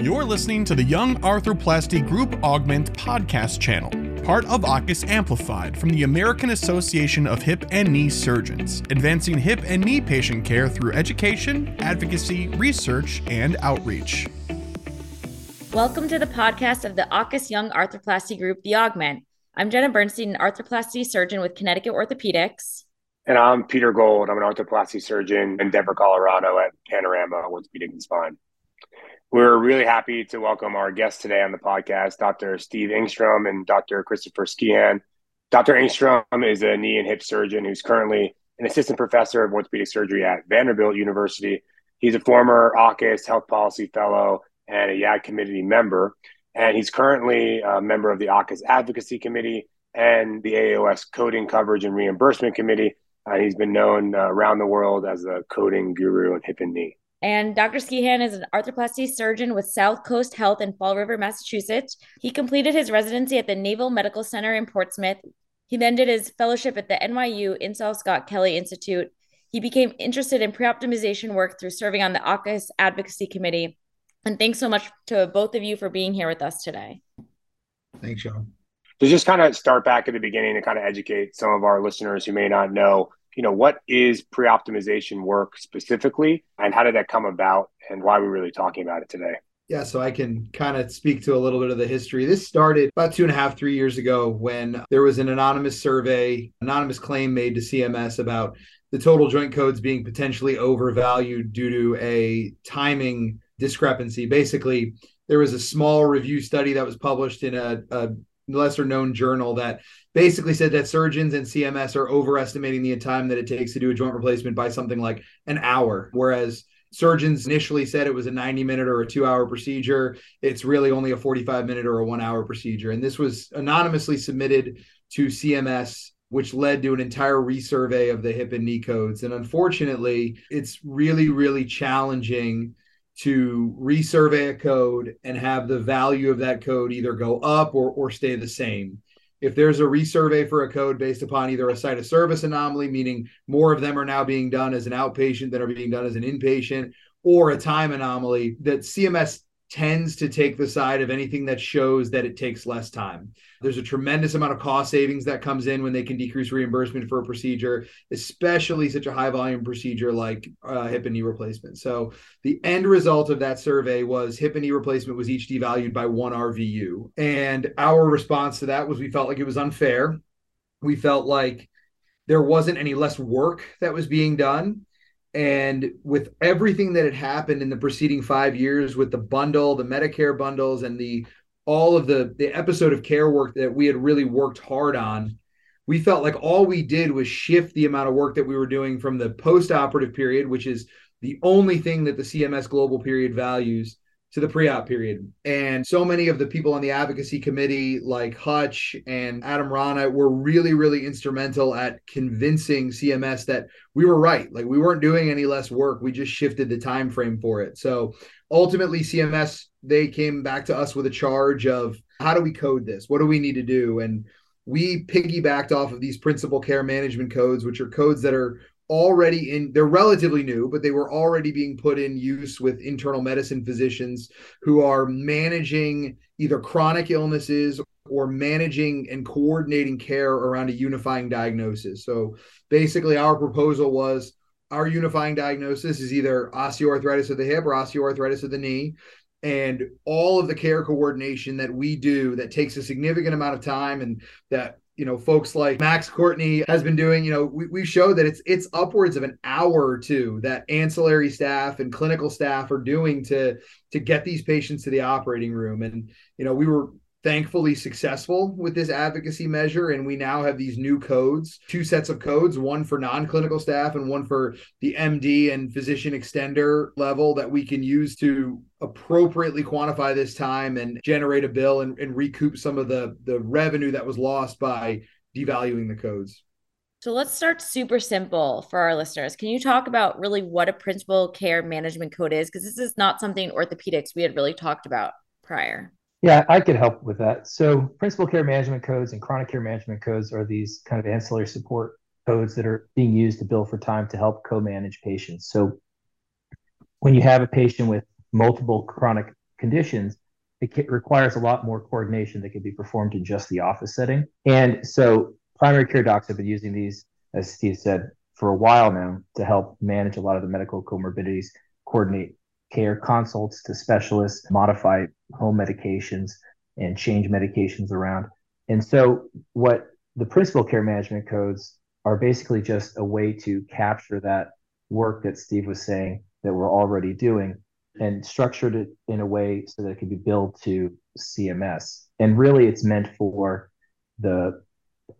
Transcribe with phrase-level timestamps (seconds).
[0.00, 3.90] You're listening to the Young Arthroplasty Group Augment podcast channel,
[4.22, 9.60] part of AAHKS Amplified from the American Association of Hip and Knee Surgeons, advancing hip
[9.66, 14.28] and knee patient care through education, advocacy, research, and outreach.
[15.72, 19.24] Welcome to the podcast of the AAHKS Young Arthroplasty Group, The Augment.
[19.56, 22.84] I'm Jenna Bernstein, an arthroplasty surgeon with Connecticut Orthopedics.
[23.26, 24.30] And I'm Peter Gold.
[24.30, 28.36] I'm an arthroplasty surgeon in Denver, Colorado at Panorama Orthopedic and Spine.
[29.30, 32.56] We're really happy to welcome our guests today on the podcast, Dr.
[32.56, 34.02] Steve Engstrom and Dr.
[34.02, 35.02] Christopher Skeehan.
[35.50, 35.74] Dr.
[35.74, 40.24] Engstrom is a knee and hip surgeon who's currently an assistant professor of orthopedic surgery
[40.24, 41.62] at Vanderbilt University.
[41.98, 46.16] He's a former AAHKS Health Policy Fellow and a YAG committee member.
[46.54, 51.84] And he's currently a member of the AAHKS Advocacy Committee and the AOS Coding Coverage
[51.84, 52.94] and Reimbursement Committee.
[53.30, 56.72] Uh, he's been known uh, around the world as a coding guru in hip and
[56.72, 56.96] knee.
[57.20, 57.78] And Dr.
[57.78, 61.96] Skeehan is an arthroplasty surgeon with South Coast Health in Fall River, Massachusetts.
[62.20, 65.18] He completed his residency at the Naval Medical Center in Portsmouth.
[65.66, 69.08] He then did his fellowship at the NYU Insall Scott Kelly Institute.
[69.50, 73.78] He became interested in pre optimization work through serving on the AAHKS Advocacy Committee.
[74.24, 77.00] And thanks so much to both of you for being here with us today.
[78.00, 78.46] Thanks, y'all.
[79.00, 81.64] To just kind of start back at the beginning and kind of educate some of
[81.64, 86.82] our listeners who may not know you know, what is pre-optimization work specifically and how
[86.82, 89.34] did that come about and why are we really talking about it today?
[89.68, 92.24] Yeah, so I can kind of speak to a little bit of the history.
[92.24, 95.80] This started about two and a half, three years ago when there was an anonymous
[95.80, 98.56] survey, anonymous claim made to CMS about
[98.92, 104.24] the total joint codes being potentially overvalued due to a timing discrepancy.
[104.24, 104.94] Basically,
[105.28, 108.08] there was a small review study that was published in a, a
[108.48, 109.80] lesser known journal that
[110.18, 113.90] basically said that surgeons and CMS are overestimating the time that it takes to do
[113.90, 118.30] a joint replacement by something like an hour, whereas surgeons initially said it was a
[118.32, 120.16] 90 minute or a two hour procedure.
[120.42, 122.90] It's really only a 45 minute or a one hour procedure.
[122.90, 128.32] And this was anonymously submitted to CMS which led to an entire resurvey of the
[128.32, 129.22] hip and knee codes.
[129.22, 132.74] And unfortunately, it's really, really challenging
[133.20, 137.90] to resurvey a code and have the value of that code either go up or,
[137.92, 138.98] or stay the same.
[139.40, 142.88] If there's a resurvey for a code based upon either a site of service anomaly,
[142.90, 146.06] meaning more of them are now being done as an outpatient than are being done
[146.06, 151.10] as an inpatient, or a time anomaly, that CMS tends to take the side of
[151.10, 153.32] anything that shows that it takes less time.
[153.60, 157.08] There's a tremendous amount of cost savings that comes in when they can decrease reimbursement
[157.08, 161.78] for a procedure, especially such a high volume procedure like uh, hip and knee replacement.
[161.78, 162.12] So
[162.42, 166.06] the end result of that survey was hip and knee replacement was each devalued by
[166.06, 167.10] one RVU.
[167.18, 170.18] And our response to that was we felt like it was unfair.
[170.80, 171.68] We felt like
[172.26, 174.86] there wasn't any less work that was being done
[175.34, 179.84] and with everything that had happened in the preceding five years with the bundle the
[179.84, 181.26] medicare bundles and the
[181.66, 185.38] all of the the episode of care work that we had really worked hard on
[185.86, 188.66] we felt like all we did was shift the amount of work that we were
[188.66, 190.88] doing from the post-operative period which is
[191.20, 193.98] the only thing that the cms global period values
[194.32, 195.32] to the pre-op period.
[195.44, 200.08] And so many of the people on the advocacy committee, like Hutch and Adam Rana,
[200.08, 204.52] were really, really instrumental at convincing CMS that we were right.
[204.52, 206.02] Like we weren't doing any less work.
[206.02, 207.78] We just shifted the time frame for it.
[207.78, 208.14] So
[208.50, 212.84] ultimately, CMS they came back to us with a charge of how do we code
[212.84, 213.08] this?
[213.08, 214.00] What do we need to do?
[214.00, 214.24] And
[214.66, 218.60] we piggybacked off of these principal care management codes, which are codes that are
[218.90, 223.20] already in they're relatively new but they were already being put in use with internal
[223.20, 224.30] medicine physicians
[224.62, 232.04] who are managing either chronic illnesses or managing and coordinating care around a unifying diagnosis.
[232.04, 232.36] So
[232.68, 234.34] basically our proposal was
[234.70, 238.94] our unifying diagnosis is either osteoarthritis of the hip or osteoarthritis of the knee.
[239.42, 243.64] And all of the care coordination that we do that takes a significant amount of
[243.64, 247.66] time and that you know folks like max courtney has been doing you know we,
[247.68, 251.92] we show that it's it's upwards of an hour or two that ancillary staff and
[251.92, 253.56] clinical staff are doing to
[253.92, 255.82] to get these patients to the operating room.
[255.82, 256.90] And you know we were
[257.24, 262.08] thankfully successful with this advocacy measure and we now have these new codes two sets
[262.08, 267.34] of codes one for non-clinical staff and one for the md and physician extender level
[267.34, 272.16] that we can use to appropriately quantify this time and generate a bill and, and
[272.16, 275.00] recoup some of the the revenue that was lost by
[275.36, 276.44] devaluing the codes
[277.00, 279.36] so let's start super simple for our listeners.
[279.36, 282.48] Can you talk about really what a principal care management code is?
[282.48, 285.12] Because this is not something orthopedics we had really talked about
[285.44, 285.92] prior.
[286.22, 287.46] Yeah, I could help with that.
[287.46, 291.46] So, principal care management codes and chronic care management codes are these kind of ancillary
[291.46, 291.92] support
[292.26, 295.48] codes that are being used to bill for time to help co manage patients.
[295.48, 295.78] So,
[297.00, 300.16] when you have a patient with multiple chronic conditions,
[300.60, 304.24] it requires a lot more coordination that can be performed in just the office setting.
[304.44, 307.04] And so primary care docs have been using these,
[307.34, 310.82] as Steve said, for a while now to help manage a lot of the medical
[310.82, 311.46] comorbidities,
[311.86, 312.34] coordinate
[312.72, 316.32] care consults to specialists, modify home medications,
[316.76, 318.26] and change medications around.
[318.68, 319.86] And so, what
[320.16, 324.48] the principal care management codes are basically just a way to capture that
[324.90, 327.56] work that Steve was saying that we're already doing
[328.00, 332.06] and structured it in a way so that it can be billed to CMS.
[332.18, 333.70] And really, it's meant for
[334.18, 334.62] the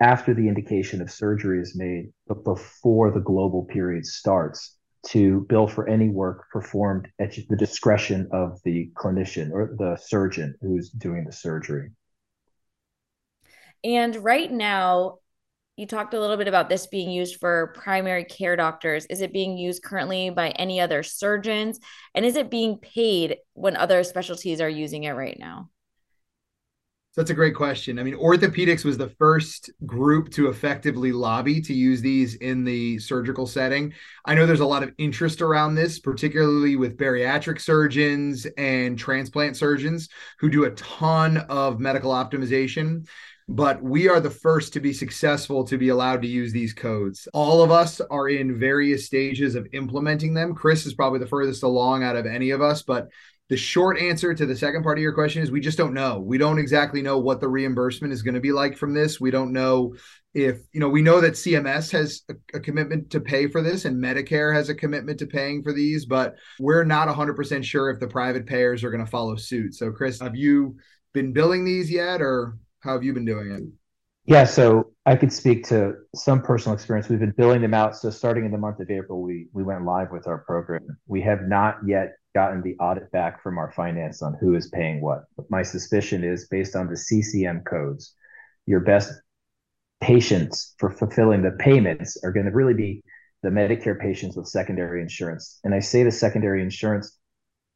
[0.00, 5.66] after the indication of surgery is made, but before the global period starts, to bill
[5.66, 11.24] for any work performed at the discretion of the clinician or the surgeon who's doing
[11.24, 11.90] the surgery.
[13.84, 15.18] And right now,
[15.76, 19.06] you talked a little bit about this being used for primary care doctors.
[19.06, 21.78] Is it being used currently by any other surgeons?
[22.16, 25.70] And is it being paid when other specialties are using it right now?
[27.18, 27.98] That's a great question.
[27.98, 33.00] I mean, orthopedics was the first group to effectively lobby to use these in the
[33.00, 33.92] surgical setting.
[34.24, 39.56] I know there's a lot of interest around this, particularly with bariatric surgeons and transplant
[39.56, 43.04] surgeons who do a ton of medical optimization
[43.50, 47.26] but we are the first to be successful to be allowed to use these codes.
[47.32, 50.54] All of us are in various stages of implementing them.
[50.54, 53.08] Chris is probably the furthest along out of any of us, but
[53.48, 56.18] the short answer to the second part of your question is we just don't know.
[56.18, 59.20] We don't exactly know what the reimbursement is going to be like from this.
[59.20, 59.94] We don't know
[60.34, 63.86] if, you know, we know that CMS has a, a commitment to pay for this
[63.86, 68.00] and Medicare has a commitment to paying for these, but we're not 100% sure if
[68.00, 69.74] the private payers are going to follow suit.
[69.74, 70.76] So, Chris, have you
[71.14, 73.62] been billing these yet or how have you been doing it?
[74.26, 77.08] Yeah, so I could speak to some personal experience.
[77.08, 77.96] We've been billing them out.
[77.96, 80.86] So starting in the month of April, we we went live with our program.
[81.06, 85.00] We have not yet gotten the audit back from our finance on who is paying
[85.00, 85.24] what.
[85.36, 88.14] But my suspicion is based on the CCM codes,
[88.64, 89.12] your best
[90.00, 93.02] patients for fulfilling the payments are going to really be
[93.42, 95.58] the Medicare patients with secondary insurance.
[95.64, 97.18] And I say the secondary insurance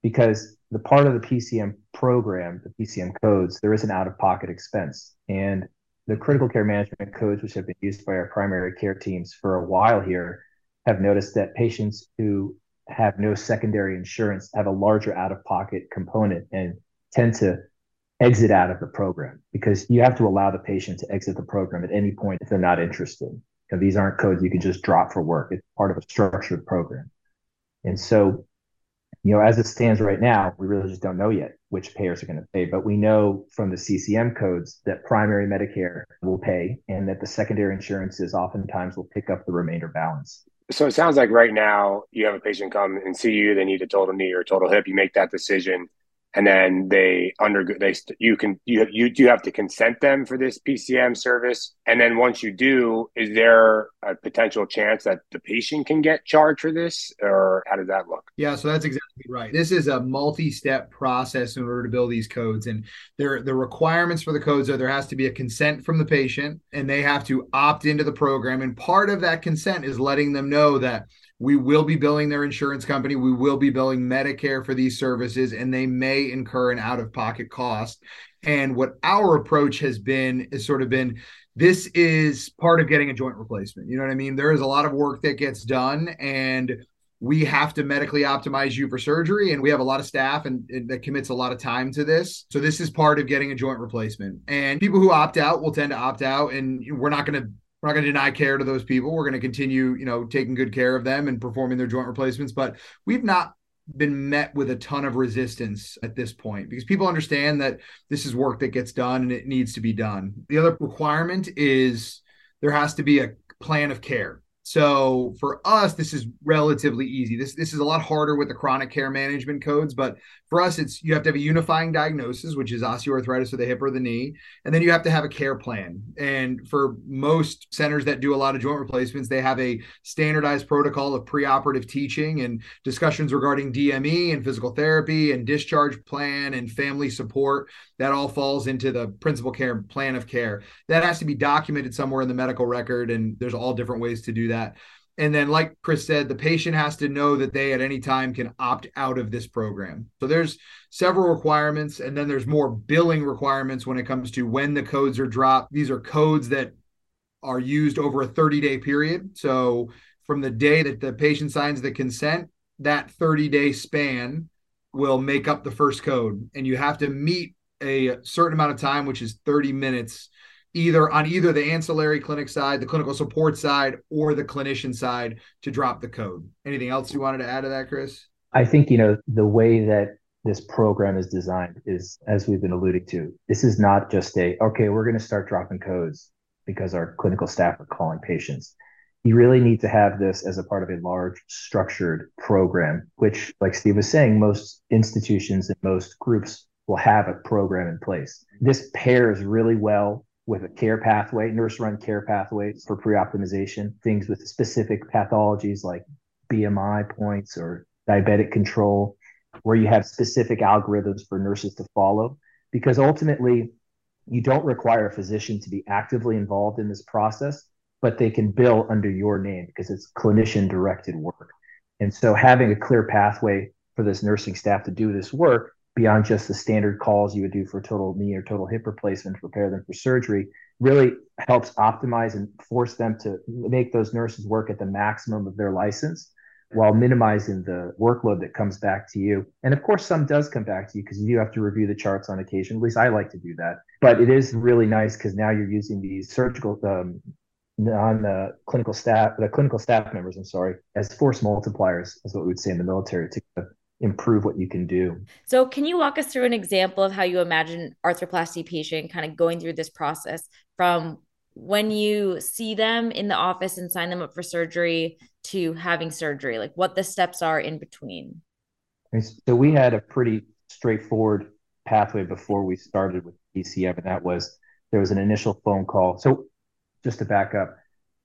[0.00, 4.17] because the part of the PCM program, the PCM codes, there is an out of
[4.19, 5.17] pocket expense.
[5.29, 5.67] And
[6.06, 9.56] the critical care management codes, which have been used by our primary care teams for
[9.56, 10.44] a while here,
[10.87, 12.55] have noticed that patients who
[12.88, 16.75] have no secondary insurance have a larger out of pocket component and
[17.12, 17.58] tend to
[18.20, 21.43] exit out of the program because you have to allow the patient to exit the
[21.43, 23.40] program at any point if they're not interested.
[23.70, 25.49] And these aren't codes you can just drop for work.
[25.50, 27.11] It's part of a structured program.
[27.84, 28.44] And so
[29.25, 32.23] you know, as it stands right now, we really just don't know yet which payers
[32.23, 32.64] are going to pay.
[32.64, 37.26] But we know from the CCM codes that primary Medicare will pay and that the
[37.26, 40.44] secondary insurances oftentimes will pick up the remainder balance.
[40.70, 43.64] So it sounds like right now you have a patient come and see you, they
[43.64, 44.87] need a total knee or a total hip.
[44.87, 45.88] You make that decision
[46.34, 50.38] and then they under they you can you you do have to consent them for
[50.38, 55.40] this PCM service, and then once you do, is there a potential chance that the
[55.40, 58.31] patient can get charged for this, or how does that look?
[58.37, 59.52] Yeah, so that's exactly right.
[59.52, 62.85] This is a multi-step process in order to build these codes, and
[63.19, 66.05] there the requirements for the codes are there has to be a consent from the
[66.05, 70.00] patient, and they have to opt into the program, and part of that consent is
[70.00, 71.06] letting them know that
[71.42, 73.16] we will be billing their insurance company.
[73.16, 77.12] We will be billing Medicare for these services, and they may incur an out of
[77.12, 78.00] pocket cost.
[78.44, 81.20] And what our approach has been is sort of been
[81.56, 83.88] this is part of getting a joint replacement.
[83.88, 84.37] You know what I mean?
[84.37, 86.76] There is a lot of work that gets done, and
[87.18, 90.44] we have to medically optimize you for surgery and we have a lot of staff
[90.44, 93.28] and, and, that commits a lot of time to this so this is part of
[93.28, 96.84] getting a joint replacement and people who opt out will tend to opt out and
[96.99, 97.49] we're not going to
[97.82, 99.12] we're not going to deny care to those people.
[99.12, 102.06] We're going to continue, you know, taking good care of them and performing their joint
[102.06, 102.52] replacements.
[102.52, 103.54] But we've not
[103.96, 108.24] been met with a ton of resistance at this point because people understand that this
[108.24, 110.32] is work that gets done and it needs to be done.
[110.48, 112.20] The other requirement is
[112.60, 114.41] there has to be a plan of care.
[114.64, 117.37] So for us, this is relatively easy.
[117.37, 120.16] This this is a lot harder with the chronic care management codes, but
[120.52, 123.64] for us, it's you have to have a unifying diagnosis, which is osteoarthritis of the
[123.64, 124.35] hip or the knee,
[124.66, 126.02] and then you have to have a care plan.
[126.19, 130.69] And for most centers that do a lot of joint replacements, they have a standardized
[130.69, 136.71] protocol of preoperative teaching and discussions regarding DME and physical therapy and discharge plan and
[136.71, 137.71] family support.
[137.99, 140.64] That all falls into the principal care plan of care.
[140.88, 144.21] That has to be documented somewhere in the medical record, and there's all different ways
[144.23, 144.51] to do that.
[145.18, 148.32] And then, like Chris said, the patient has to know that they at any time
[148.32, 150.11] can opt out of this program.
[150.21, 150.59] So there's
[150.90, 155.21] several requirements, and then there's more billing requirements when it comes to when the codes
[155.21, 155.73] are dropped.
[155.73, 156.73] These are codes that
[157.42, 159.37] are used over a 30 day period.
[159.37, 159.90] So
[160.25, 164.49] from the day that the patient signs the consent, that 30 day span
[164.92, 168.80] will make up the first code, and you have to meet a certain amount of
[168.80, 170.28] time, which is 30 minutes,
[170.75, 175.41] either on either the ancillary clinic side, the clinical support side, or the clinician side
[175.62, 176.49] to drop the code.
[176.64, 178.26] Anything else you wanted to add to that, Chris?
[178.52, 182.73] I think, you know, the way that this program is designed is, as we've been
[182.73, 186.31] alluding to, this is not just a, okay, we're going to start dropping codes
[186.67, 188.75] because our clinical staff are calling patients.
[189.25, 193.55] You really need to have this as a part of a large structured program, which,
[193.61, 198.45] like Steve was saying, most institutions and most groups will have a program in place.
[198.61, 203.94] This pairs really well with a care pathway, nurse run care pathways for pre optimization,
[204.02, 206.04] things with specific pathologies like
[206.52, 209.16] BMI points or diabetic control,
[209.62, 212.38] where you have specific algorithms for nurses to follow.
[212.72, 213.70] Because ultimately,
[214.26, 217.64] you don't require a physician to be actively involved in this process,
[218.00, 221.50] but they can bill under your name because it's clinician directed work.
[222.00, 226.25] And so having a clear pathway for this nursing staff to do this work beyond
[226.25, 229.40] just the standard calls you would do for total knee or total hip replacement to
[229.40, 230.49] prepare them for surgery
[230.80, 231.12] really
[231.46, 235.70] helps optimize and force them to make those nurses work at the maximum of their
[235.70, 236.32] license
[236.72, 239.46] while minimizing the workload that comes back to you.
[239.62, 241.87] And of course, some does come back to you because you do have to review
[241.87, 242.78] the charts on occasion.
[242.78, 243.80] At least I like to do that.
[244.00, 247.20] But it is really nice because now you're using these surgical um,
[247.78, 252.42] non uh, clinical staff, the clinical staff members, I'm sorry, as force multipliers, is what
[252.42, 253.42] we would say in the military to
[254.02, 255.25] improve what you can do.
[255.47, 259.25] So, can you walk us through an example of how you imagine arthroplasty patient kind
[259.25, 261.18] of going through this process from
[261.54, 266.11] when you see them in the office and sign them up for surgery to having
[266.11, 268.42] surgery, like what the steps are in between?
[269.47, 271.52] So, we had a pretty straightforward
[271.87, 274.59] pathway before we started with PCM, and that was
[274.90, 276.18] there was an initial phone call.
[276.18, 276.47] So,
[277.04, 277.76] just to back up,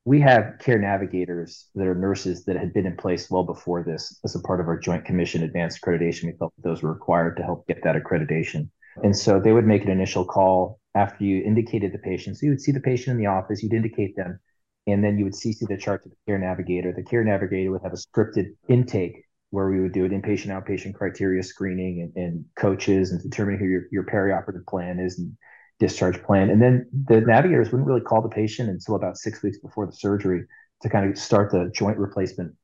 [0.08, 4.18] we have care navigators that are nurses that had been in place well before this
[4.24, 6.28] as a part of our Joint Commission advanced accreditation.
[6.28, 8.70] We felt those were required to help get that accreditation.
[9.04, 12.38] And so they would make an initial call after you indicated the patient.
[12.38, 14.40] So you would see the patient in the office, you'd indicate them,
[14.88, 16.94] and then you would CC the chart to the care navigator.
[16.94, 20.94] The care navigator would have a scripted intake where we would do an inpatient outpatient
[20.94, 25.36] criteria screening and, and coaches and determining who your, your perioperative plan is and
[25.80, 26.50] discharge plan.
[26.50, 29.92] And then the navigators wouldn't really call the patient until about six weeks before the
[29.92, 30.46] surgery
[30.82, 32.56] to kind of start the joint replacement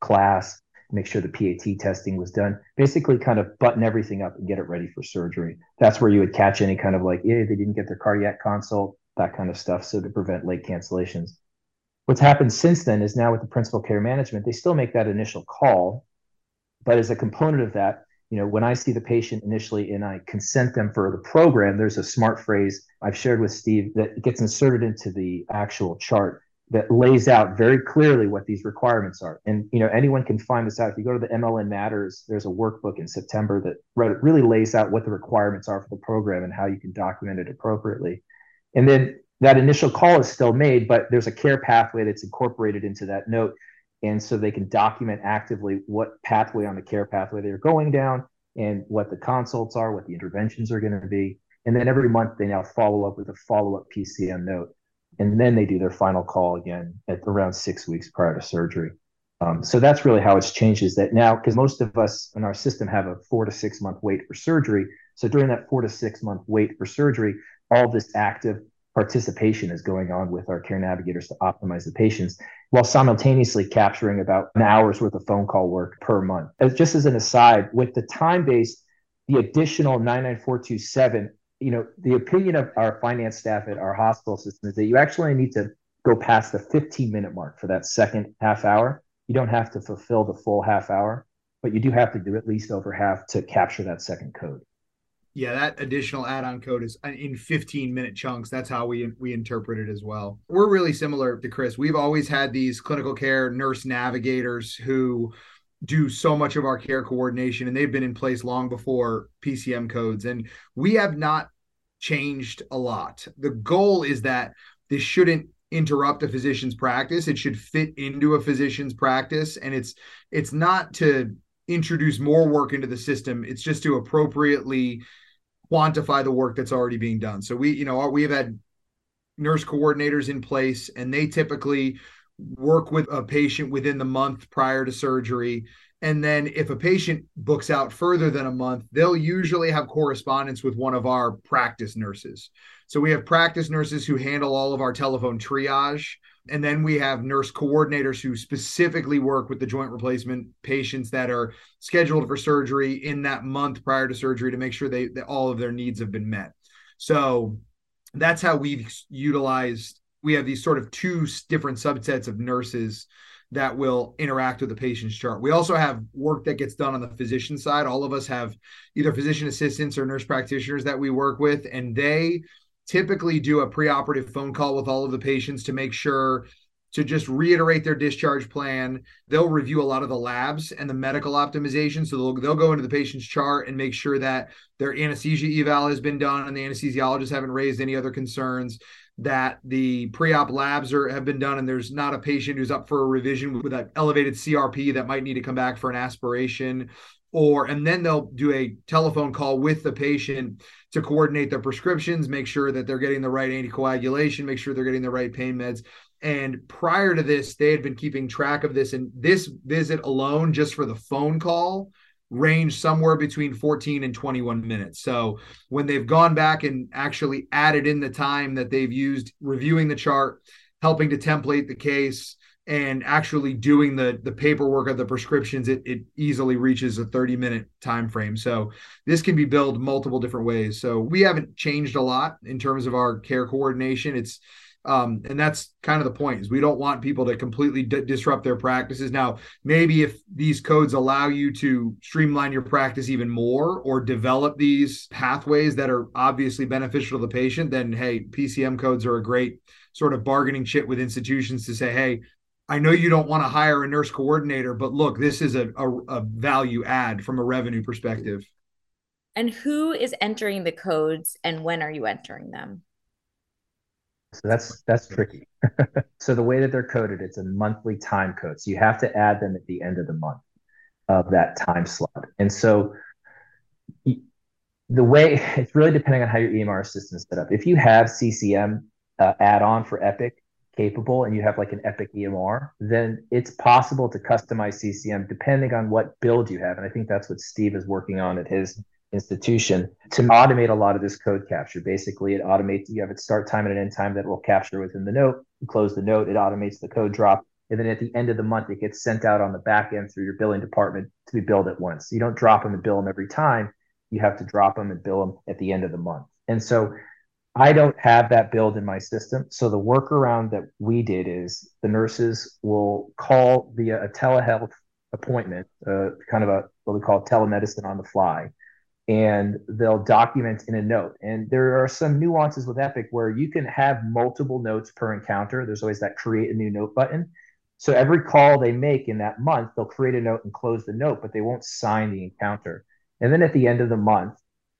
[0.00, 0.60] class,
[0.90, 4.58] make sure the PAT testing was done, basically kind of button everything up and get
[4.58, 5.58] it ready for surgery.
[5.78, 8.42] That's where you would catch any kind of like, yeah, they didn't get their cardiac
[8.42, 9.84] consult, that kind of stuff.
[9.84, 11.30] So to prevent late cancellations.
[12.06, 15.06] What's happened since then is now with the principal care management, they still make that
[15.06, 16.04] initial call.
[16.84, 20.02] But as a component of that, you know, when I see the patient initially and
[20.02, 24.22] I consent them for the program, there's a smart phrase I've shared with Steve that
[24.22, 29.42] gets inserted into the actual chart that lays out very clearly what these requirements are.
[29.44, 30.92] And you know, anyone can find this out.
[30.92, 33.76] If you go to the MLN Matters, there's a workbook in September that
[34.22, 37.38] really lays out what the requirements are for the program and how you can document
[37.38, 38.22] it appropriately.
[38.74, 42.82] And then that initial call is still made, but there's a care pathway that's incorporated
[42.82, 43.52] into that note
[44.02, 48.24] and so they can document actively what pathway on the care pathway they're going down
[48.56, 51.38] and what the consults are, what the interventions are going to be.
[51.64, 54.74] And then every month they now follow up with a follow up PCM note.
[55.18, 58.90] And then they do their final call again at around six weeks prior to surgery.
[59.40, 62.44] Um, so that's really how it's changed is that now, because most of us in
[62.44, 64.86] our system have a four to six month wait for surgery.
[65.14, 67.34] So during that four to six month wait for surgery,
[67.70, 68.58] all this active
[68.94, 72.38] participation is going on with our care navigators to optimize the patients
[72.72, 76.48] while simultaneously capturing about an hour's worth of phone call work per month.
[76.58, 78.82] As just as an aside, with the time based,
[79.28, 84.70] the additional 99427, you know, the opinion of our finance staff at our hospital system
[84.70, 85.68] is that you actually need to
[86.02, 89.02] go past the 15 minute mark for that second half hour.
[89.28, 91.26] You don't have to fulfill the full half hour,
[91.62, 94.62] but you do have to do at least over half to capture that second code.
[95.34, 98.50] Yeah, that additional add-on code is uh, in 15 minute chunks.
[98.50, 100.38] That's how we we interpret it as well.
[100.48, 101.78] We're really similar to Chris.
[101.78, 105.32] We've always had these clinical care nurse navigators who
[105.84, 109.90] do so much of our care coordination and they've been in place long before PCM
[109.90, 111.48] codes and we have not
[111.98, 113.26] changed a lot.
[113.38, 114.52] The goal is that
[114.90, 117.26] this shouldn't interrupt a physician's practice.
[117.26, 119.94] It should fit into a physician's practice and it's
[120.30, 121.34] it's not to
[121.68, 123.44] introduce more work into the system.
[123.44, 125.02] It's just to appropriately
[125.72, 127.40] quantify the work that's already being done.
[127.40, 128.58] So we, you know, we have had
[129.38, 131.98] nurse coordinators in place and they typically
[132.38, 135.64] work with a patient within the month prior to surgery
[136.02, 140.62] And then if a patient books out further than a month, they'll usually have correspondence
[140.64, 142.50] with one of our practice nurses.
[142.88, 146.16] So we have practice nurses who handle all of our telephone triage.
[146.48, 151.30] And then we have nurse coordinators who specifically work with the joint replacement patients that
[151.30, 155.24] are scheduled for surgery in that month prior to surgery to make sure they that
[155.24, 156.52] all of their needs have been met.
[156.98, 157.58] So
[158.14, 163.06] that's how we've utilized we have these sort of two different subsets of nurses
[163.50, 165.42] that will interact with the patient's chart.
[165.42, 167.86] We also have work that gets done on the physician side.
[167.86, 168.56] All of us have
[168.96, 172.42] either physician assistants or nurse practitioners that we work with, and they
[172.86, 176.46] typically do a preoperative phone call with all of the patients to make sure
[176.92, 179.02] to just reiterate their discharge plan.
[179.28, 182.06] They'll review a lot of the labs and the medical optimization.
[182.06, 185.88] So they'll, they'll go into the patient's chart and make sure that their anesthesia eval
[185.88, 188.78] has been done and the anesthesiologists haven't raised any other concerns
[189.18, 192.88] that the pre-op labs are have been done and there's not a patient who's up
[192.88, 195.96] for a revision with that elevated CRP that might need to come back for an
[195.96, 196.90] aspiration.
[197.30, 202.28] Or and then they'll do a telephone call with the patient to coordinate their prescriptions
[202.28, 205.56] make sure that they're getting the right anticoagulation make sure they're getting the right pain
[205.56, 205.84] meds.
[206.20, 210.52] And prior to this they had been keeping track of this and this visit alone
[210.52, 211.90] just for the phone call
[212.32, 215.00] range somewhere between 14 and 21 minutes.
[215.02, 219.86] So when they've gone back and actually added in the time that they've used reviewing
[219.86, 220.42] the chart,
[220.80, 222.36] helping to template the case,
[222.68, 227.36] and actually doing the the paperwork of the prescriptions, it, it easily reaches a 30
[227.36, 228.36] minute time frame.
[228.36, 228.70] So
[229.04, 230.80] this can be billed multiple different ways.
[230.80, 234.16] So we haven't changed a lot in terms of our care coordination.
[234.16, 234.38] It's
[234.84, 238.04] um, and that's kind of the point is we don't want people to completely d-
[238.04, 243.28] disrupt their practices now maybe if these codes allow you to streamline your practice even
[243.28, 248.78] more or develop these pathways that are obviously beneficial to the patient then hey pcm
[248.78, 249.60] codes are a great
[249.92, 252.20] sort of bargaining chip with institutions to say hey
[252.68, 255.70] I know you don't want to hire a nurse coordinator, but look, this is a,
[255.76, 258.46] a, a value add from a revenue perspective.
[259.34, 262.82] And who is entering the codes and when are you entering them?
[264.32, 265.48] So that's that's tricky.
[266.20, 268.60] so the way that they're coded, it's a monthly time code.
[268.60, 270.40] So you have to add them at the end of the month
[271.08, 272.26] of that time slot.
[272.38, 272.94] And so
[274.04, 277.48] the way it's really depending on how your EMR system is set up.
[277.50, 278.86] If you have CCM
[279.18, 280.42] uh, add-on for Epic
[280.76, 285.72] capable and you have like an Epic EMR, then it's possible to customize CCM depending
[285.72, 286.76] on what build you have.
[286.76, 290.74] And I think that's what Steve is working on at his institution to automate a
[290.74, 291.80] lot of this code capture.
[291.80, 294.80] Basically, it automates, you have its start time and an end time that will capture
[294.80, 295.44] within the note.
[295.60, 297.46] You close the note, it automates the code drop.
[297.70, 299.92] And then at the end of the month, it gets sent out on the back
[299.92, 302.10] end through your billing department to be billed at once.
[302.10, 303.72] You don't drop them and bill them every time.
[304.10, 306.26] You have to drop them and bill them at the end of the month.
[306.48, 306.92] And so
[307.54, 309.46] I don't have that build in my system.
[309.50, 314.72] So the workaround that we did is the nurses will call via a telehealth
[315.12, 318.48] appointment, uh, kind of a what we call telemedicine on the fly
[319.08, 321.16] and they'll document in a note.
[321.22, 325.66] And there are some nuances with Epic where you can have multiple notes per encounter.
[325.66, 327.30] There's always that create a new note button.
[327.78, 330.92] So every call they make in that month, they'll create a note and close the
[330.92, 332.84] note, but they won't sign the encounter.
[333.20, 334.34] And then at the end of the month,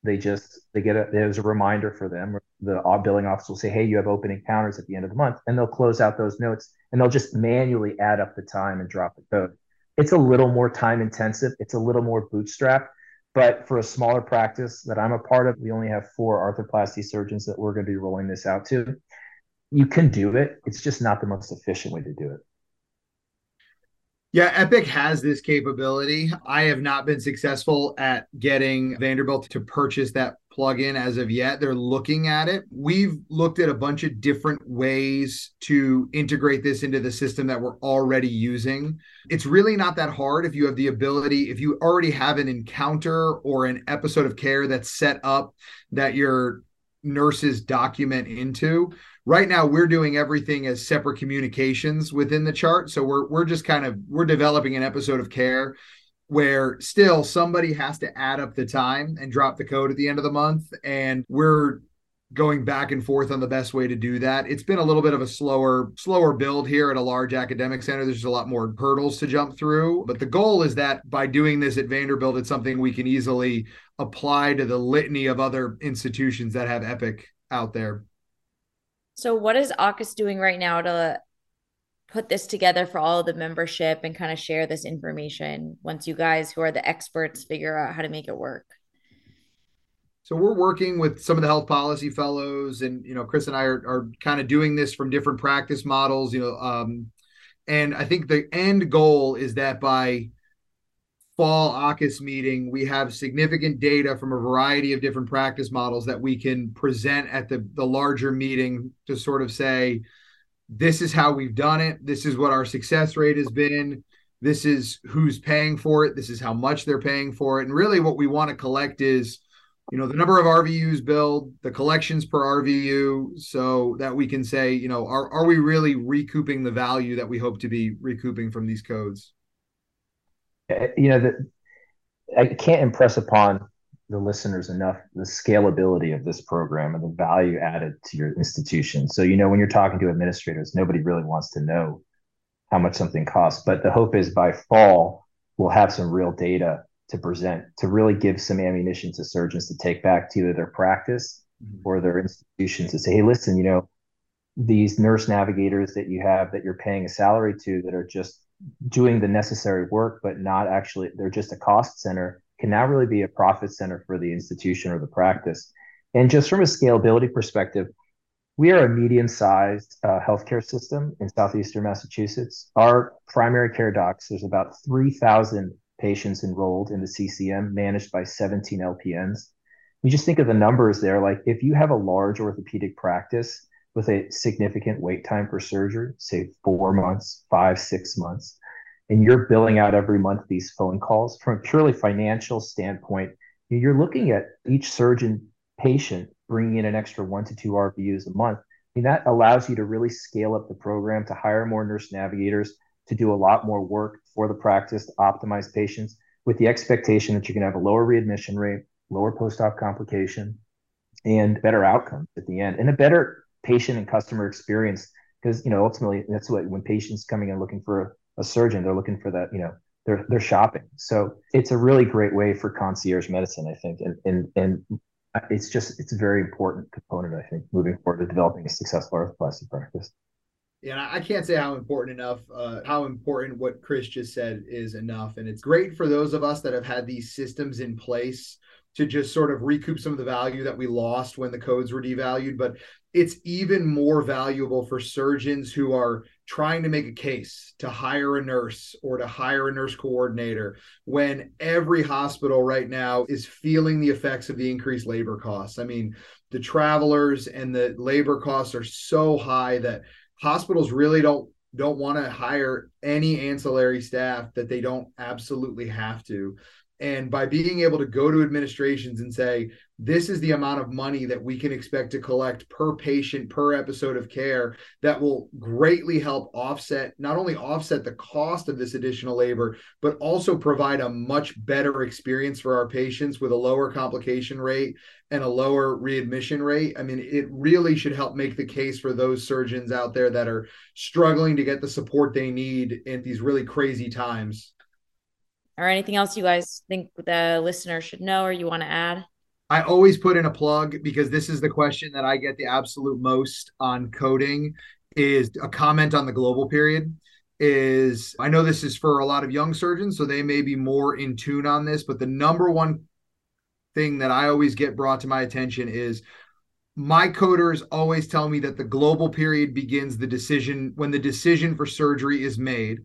[0.05, 2.39] they just they get a there's a reminder for them.
[2.61, 5.17] The billing office will say, "Hey, you have open encounters at the end of the
[5.17, 8.81] month," and they'll close out those notes and they'll just manually add up the time
[8.81, 9.57] and drop the code.
[9.97, 11.53] It's a little more time intensive.
[11.59, 12.91] It's a little more bootstrap
[13.35, 17.05] but for a smaller practice that I'm a part of, we only have four arthroplasty
[17.05, 18.97] surgeons that we're going to be rolling this out to.
[19.71, 20.61] You can do it.
[20.67, 22.41] It's just not the most efficient way to do it.
[24.33, 26.31] Yeah, Epic has this capability.
[26.47, 31.61] I have not been successful at getting Vanderbilt to purchase that plugin as of yet.
[31.61, 32.65] They're looking at it.
[32.71, 37.61] We've looked at a bunch of different ways to integrate this into the system that
[37.61, 38.99] we're already using.
[39.31, 42.49] It's really not that hard if you have the ability, if you already have an
[42.49, 45.55] encounter or an episode of care that's set up
[45.93, 46.63] that your
[47.03, 48.93] nurses document into
[49.27, 53.65] right now we're doing everything as separate communications within the chart so we're we're just
[53.65, 55.75] kind of we're developing an episode of care
[56.29, 60.09] where still somebody has to add up the time and drop the code at the
[60.09, 61.81] end of the month and we're
[62.33, 64.49] going back and forth on the best way to do that.
[64.49, 67.83] It's been a little bit of a slower slower build here at a large academic
[67.83, 68.05] center.
[68.05, 71.61] There's a lot more hurdles to jump through, but the goal is that by doing
[71.61, 73.67] this at Vanderbilt it's something we can easily
[73.99, 78.05] apply to the litany of other institutions that have Epic out there.
[79.15, 81.21] So, what is AAHKS doing right now to
[82.13, 86.07] put this together for all of the membership and kind of share this information once
[86.07, 88.67] you guys, who are the experts, figure out how to make it work?
[90.23, 93.57] So we're working with some of the health policy fellows, and you know, Chris and
[93.57, 96.33] I are, are kind of doing this from different practice models.
[96.33, 97.11] You know, um,
[97.67, 100.29] and I think the end goal is that by
[101.37, 106.21] fall AAHKS meeting, we have significant data from a variety of different practice models that
[106.21, 110.03] we can present at the, the larger meeting to sort of say,
[110.69, 112.05] this is how we've done it.
[112.05, 114.05] This is what our success rate has been.
[114.41, 116.17] This is who's paying for it.
[116.17, 117.67] This is how much they're paying for it.
[117.67, 119.39] And really, what we want to collect is,
[119.91, 124.43] you know, the number of RVUs billed, the collections per RVU, so that we can
[124.43, 127.97] say, you know, are, are we really recouping the value that we hope to be
[128.01, 129.33] recouping from these codes?
[130.71, 131.35] Uh, you know that
[132.37, 133.69] I can't impress upon
[134.13, 139.09] the listeners enough the scalability of this program and the value added to your institution.
[139.09, 142.03] So you know when you're talking to administrators, nobody really wants to know
[142.71, 146.85] how much something costs, but the hope is by fall we'll have some real data
[147.09, 150.67] to present to really give some ammunition to surgeons to take back to either their
[150.67, 151.81] practice mm-hmm.
[151.85, 153.89] or their institutions to say, hey, listen, you know,
[154.57, 158.45] these nurse navigators that you have that you're paying a salary to that are just
[158.89, 163.07] doing the necessary work, but not actually, they're just a cost center, can now really
[163.07, 165.73] be a profit center for the institution or the practice.
[166.15, 167.89] And just from a scalability perspective,
[168.57, 172.71] we are a medium sized uh, healthcare system in southeastern Massachusetts.
[172.77, 178.79] Our primary care docs, there's about 3,000 patients enrolled in the CCM managed by 17
[178.79, 179.49] LPNs.
[180.05, 181.21] You just think of the numbers there.
[181.21, 186.15] Like if you have a large orthopedic practice, with a significant wait time for surgery,
[186.19, 188.57] say four months, five, six months,
[189.09, 193.33] and you're billing out every month these phone calls from a purely financial standpoint,
[193.69, 198.37] you're looking at each surgeon patient bringing in an extra one to two RVUs a
[198.37, 198.59] month.
[198.59, 198.63] I
[198.95, 202.75] mean, that allows you to really scale up the program to hire more nurse navigators,
[203.09, 207.35] to do a lot more work for the practice, to optimize patients with the expectation
[207.35, 210.59] that you're going to have a lower readmission rate, lower post-op complication,
[211.25, 215.09] and better outcomes at the end, and a better patient and customer experience
[215.41, 218.95] because you know ultimately that's what when patients coming in looking for a, surgeon they're
[218.95, 219.73] looking for that you know
[220.07, 224.17] they're they're shopping so it's a really great way for concierge medicine i think and
[224.25, 225.01] and and
[225.51, 229.19] it's just it's a very important component i think moving forward to developing a successful
[229.19, 230.13] arthroplasty practice
[230.83, 234.97] yeah, I can't say how important enough, uh, how important what Chris just said is
[234.97, 235.37] enough.
[235.37, 238.59] And it's great for those of us that have had these systems in place
[238.97, 241.93] to just sort of recoup some of the value that we lost when the codes
[241.93, 242.59] were devalued.
[242.59, 242.79] But
[243.15, 248.37] it's even more valuable for surgeons who are trying to make a case to hire
[248.37, 254.01] a nurse or to hire a nurse coordinator when every hospital right now is feeling
[254.01, 255.79] the effects of the increased labor costs.
[255.79, 256.15] I mean,
[256.51, 260.03] the travelers and the labor costs are so high that
[260.43, 266.23] hospitals really don't don't want to hire any ancillary staff that they don't absolutely have
[266.25, 266.59] to
[267.03, 270.93] and by being able to go to administrations and say, this is the amount of
[270.93, 275.51] money that we can expect to collect per patient, per episode of care, that will
[275.59, 281.01] greatly help offset, not only offset the cost of this additional labor, but also provide
[281.01, 284.95] a much better experience for our patients with a lower complication rate
[285.33, 286.97] and a lower readmission rate.
[286.97, 290.47] I mean, it really should help make the case for those surgeons out there that
[290.47, 294.73] are struggling to get the support they need in these really crazy times
[295.79, 299.25] or anything else you guys think the listener should know or you want to add?
[299.71, 302.67] I always put in a plug because this is the question that I get the
[302.67, 304.75] absolute most on coding
[305.17, 307.17] is a comment on the global period
[307.59, 310.75] is I know this is for a lot of young surgeons so they may be
[310.75, 313.05] more in tune on this but the number one
[313.95, 316.23] thing that I always get brought to my attention is
[316.97, 321.77] my coders always tell me that the global period begins the decision when the decision
[321.77, 323.01] for surgery is made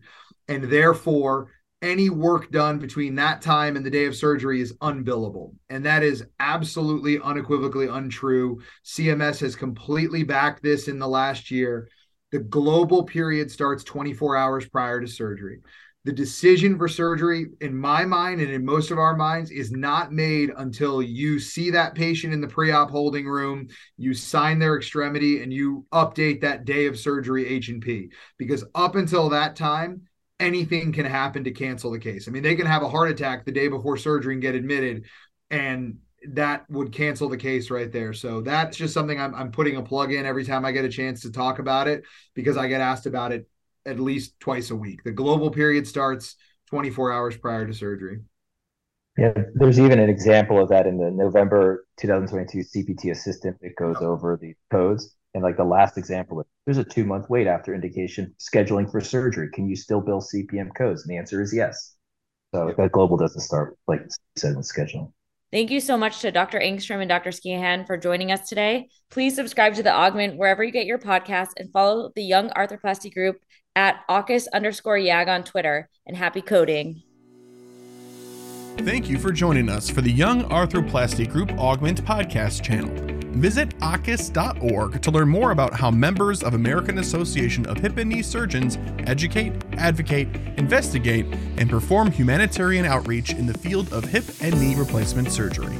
[0.48, 1.50] and therefore
[1.80, 5.54] any work done between that time and the day of surgery is unbillable.
[5.70, 8.60] And that is absolutely unequivocally untrue.
[8.84, 11.88] CMS has completely backed this in the last year.
[12.32, 15.60] The global period starts 24 hours prior to surgery.
[16.04, 20.12] The decision for surgery, in my mind and in most of our minds, is not
[20.12, 24.76] made until you see that patient in the pre op holding room, you sign their
[24.76, 28.10] extremity, and you update that day of surgery H&P.
[28.38, 30.07] Because up until that time,
[30.40, 32.28] anything can happen to cancel the case.
[32.28, 35.04] I mean, they can have a heart attack the day before surgery and get admitted,
[35.50, 35.98] and
[36.30, 38.12] that would cancel the case right there.
[38.12, 40.88] So that's just something I'm, I'm putting a plug in every time I get a
[40.88, 43.48] chance to talk about it because I get asked about it
[43.86, 45.02] at least twice a week.
[45.04, 46.36] The global period starts
[46.70, 48.20] 24 hours prior to surgery.
[49.16, 53.96] Yeah, there's even an example of that in the November 2022 CPT assistant that goes
[54.00, 55.16] over the codes.
[55.38, 59.48] And like the last example, there's a two month wait after indication scheduling for surgery.
[59.52, 61.02] Can you still bill CPM codes?
[61.02, 61.94] And the answer is yes.
[62.52, 65.12] So that global doesn't start, like you said, with scheduling.
[65.52, 66.58] Thank you so much to Dr.
[66.58, 67.30] Engstrom and Dr.
[67.30, 68.88] Skeehan for joining us today.
[69.12, 73.14] Please subscribe to the Augment wherever you get your podcasts and follow the Young Arthroplasty
[73.14, 73.36] Group
[73.76, 75.88] at AAHKS underscore YAG on Twitter.
[76.04, 77.04] And happy coding.
[78.82, 82.94] Thank you for joining us for the Young Arthroplasty Group Augment podcast channel.
[83.32, 88.22] Visit AAHKS.org to learn more about how members of American Association of Hip and Knee
[88.22, 94.76] Surgeons educate, advocate, investigate, and perform humanitarian outreach in the field of hip and knee
[94.76, 95.76] replacement surgery.